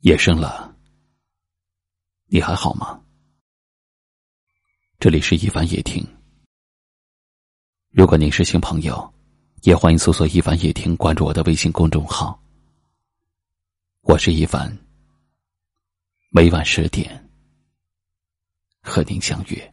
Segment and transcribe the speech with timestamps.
[0.00, 0.76] 夜深了，
[2.26, 3.02] 你还好吗？
[5.00, 6.06] 这里是一凡夜听。
[7.90, 9.14] 如果您是新朋友，
[9.62, 12.38] 也欢迎搜索“一凡夜听”，关注我的微信公众号。
[14.02, 14.76] 我是一凡，
[16.28, 17.30] 每晚十点
[18.82, 19.70] 和您相约。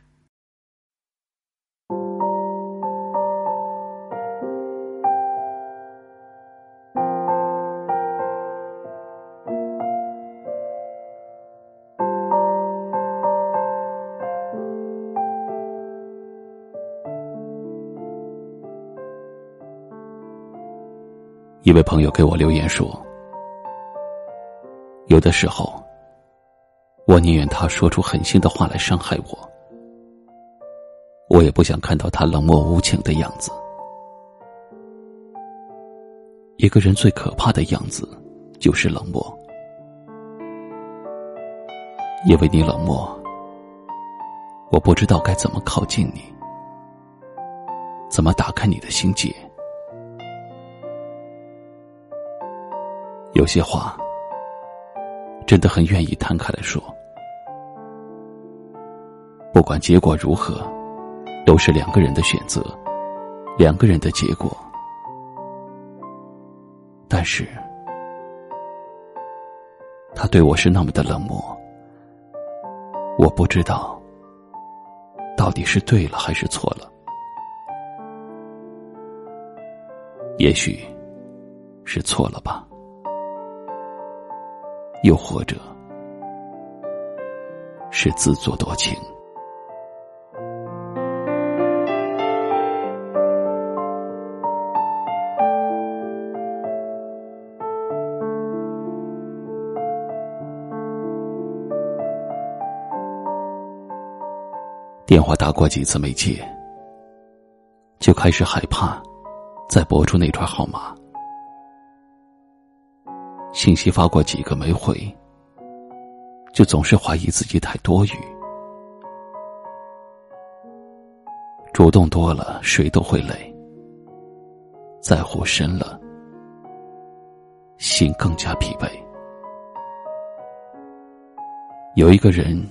[21.63, 22.85] 一位朋友给我留言说
[25.08, 25.81] ：“有的时候，
[27.08, 29.49] 我宁愿他说出狠心的话来伤害我，
[31.30, 33.49] 我也不想看到他冷漠无情的样子。
[36.58, 38.05] 一个人最可怕的样子，
[38.59, 39.25] 就是冷漠。
[42.27, 43.09] 因为你冷漠，
[44.69, 46.22] 我不知道该怎么靠近你，
[48.09, 49.34] 怎么打开你的心结。”
[53.44, 53.97] 有些话，
[55.45, 56.81] 真的很愿意摊开来说。
[59.53, 60.66] 不管结果如何，
[61.45, 62.63] 都是两个人的选择，
[63.58, 64.50] 两个人的结果。
[67.09, 67.45] 但是，
[70.16, 71.38] 他对我是那么的冷漠，
[73.17, 74.02] 我不知道
[75.35, 76.89] 到底是对了还是错了。
[80.38, 80.80] 也许
[81.83, 82.66] 是错了吧。
[85.04, 85.58] 又或者，
[87.92, 88.98] 是自作多情。
[105.06, 106.42] 电话打过几次没接，
[108.00, 109.03] 就开始害怕
[109.69, 110.96] 再拨出那串号码。
[113.63, 114.94] 信息发过几个没回，
[116.51, 118.09] 就总是怀疑自己太多余。
[121.74, 123.35] 主动多了，谁都会累；
[125.01, 125.97] 在乎深了，
[127.78, 128.85] 心更加疲惫。
[131.95, 132.62] 有一个人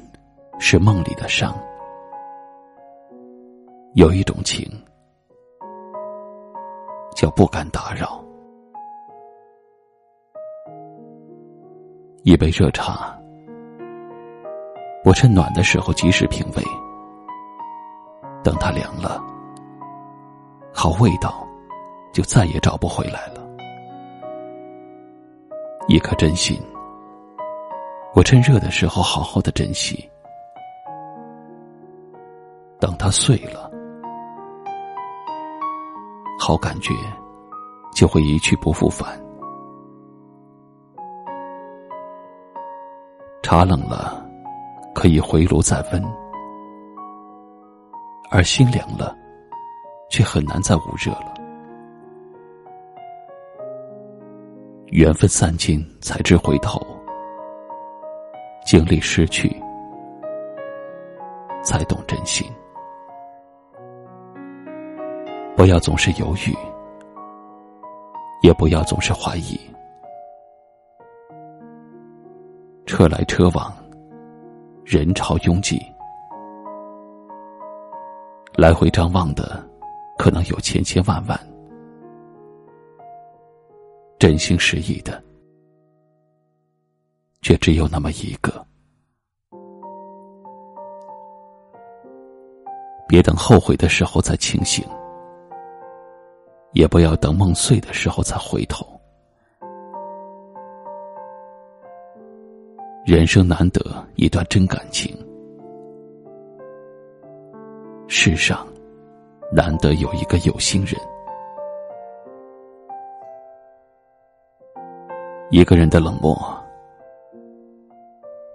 [0.59, 1.59] 是梦里的伤，
[3.95, 4.71] 有一种情
[7.17, 8.23] 叫不敢打扰。
[12.25, 13.13] 一杯热茶，
[15.05, 16.63] 我趁暖的时候及时品味，
[18.45, 19.21] 等它凉了，
[20.73, 21.45] 好味道
[22.13, 23.45] 就再也找不回来了。
[25.89, 26.57] 一颗真心，
[28.15, 30.09] 我趁热的时候好好的珍惜，
[32.79, 33.69] 等它碎了，
[36.39, 36.95] 好感觉
[37.93, 39.21] 就会一去不复返。
[43.53, 44.27] 茶冷了，
[44.95, 46.03] 可以回炉再温；
[48.31, 49.15] 而心凉了，
[50.09, 51.35] 却很难再捂热了。
[54.87, 56.81] 缘分散尽才知回头，
[58.65, 59.55] 经历失去
[61.63, 62.51] 才懂真心。
[65.55, 66.57] 不要总是犹豫，
[68.41, 69.61] 也不要总是怀疑。
[73.03, 73.77] 车来车往，
[74.85, 75.83] 人潮拥挤，
[78.55, 79.61] 来回张望的
[80.17, 81.37] 可能有千千万万，
[84.21, 85.21] 真心实意的
[87.41, 88.65] 却只有那么一个。
[93.09, 94.87] 别等后悔的时候再清醒，
[96.71, 98.92] 也不要等梦碎的时候再回头。
[103.05, 103.81] 人生难得
[104.15, 105.13] 一段真感情，
[108.07, 108.65] 世上
[109.51, 110.95] 难得有一个有心人。
[115.51, 116.39] 一个人的冷漠，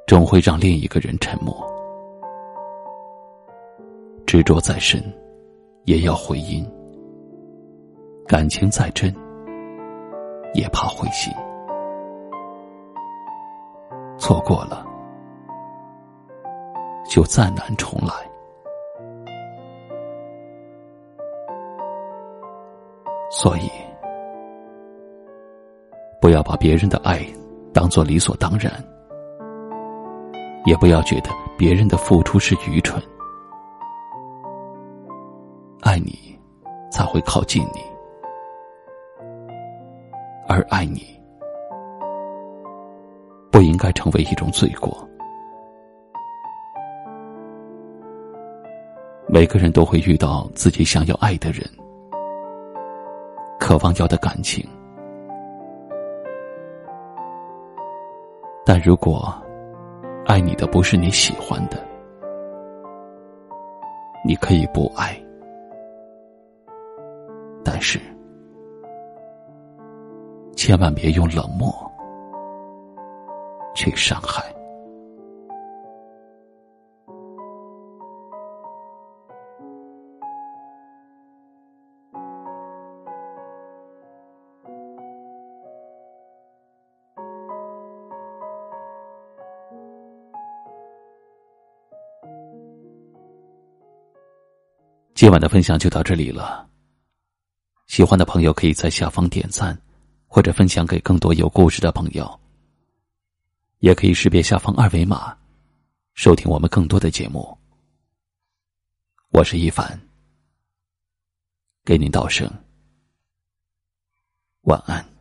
[0.08, 1.54] 终会让另一个人沉默。
[4.26, 5.04] 执着再深，
[5.84, 6.64] 也要回音；
[8.26, 9.14] 感情再真，
[10.54, 11.34] 也怕灰心。
[14.27, 14.85] 错过了，
[17.09, 18.13] 就再难重来。
[23.31, 23.71] 所以，
[26.19, 27.25] 不要把别人的爱
[27.74, 28.69] 当做理所当然，
[30.65, 33.01] 也不要觉得别人的付出是愚蠢。
[35.83, 36.38] 爱你，
[36.91, 37.79] 才会靠近你；
[40.50, 41.17] 而爱你，
[43.57, 44.95] 不应该成为一种罪过。
[49.27, 51.68] 每个人都会遇到自己想要爱的人，
[53.59, 54.63] 渴望要的感情。
[58.63, 59.33] 但如果
[60.27, 61.83] 爱你的不是你喜欢的，
[64.24, 65.19] 你可以不爱，
[67.65, 68.00] 但是
[70.56, 71.74] 千万别用冷漠
[73.77, 74.44] 去伤害。
[95.13, 96.68] 今晚的分享就到这里了。
[97.85, 99.77] 喜欢的朋友可以在下方点赞，
[100.27, 102.47] 或者分享给更多有故事的朋友。
[103.79, 105.38] 也可以识别下方二维码，
[106.13, 107.57] 收听我们更多的节目。
[109.29, 110.00] 我是一凡，
[111.83, 112.51] 给您道声
[114.62, 115.17] 晚安。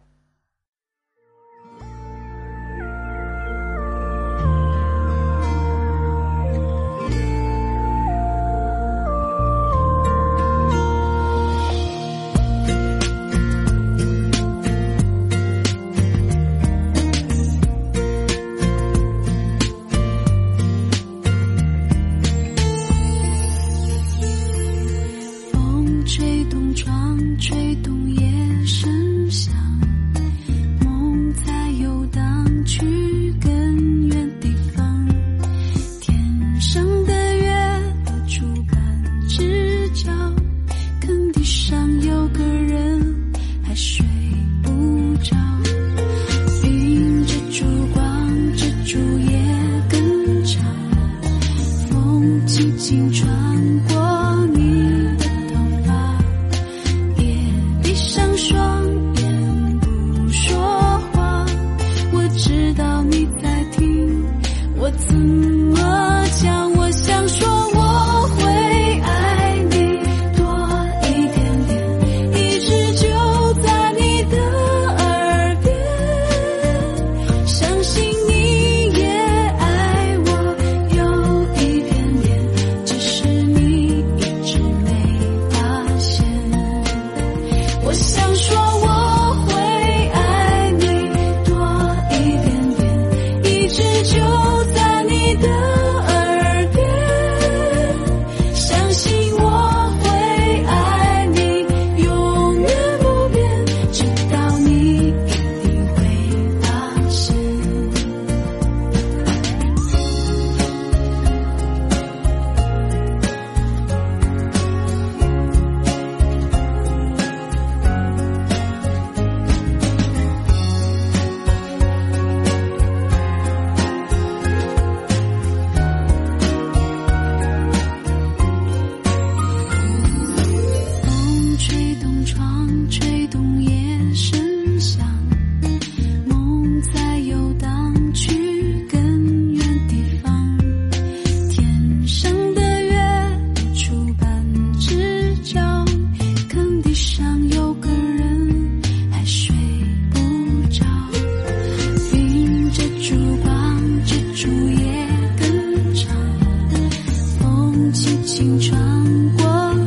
[157.92, 158.76] 轻轻穿
[159.36, 159.85] 过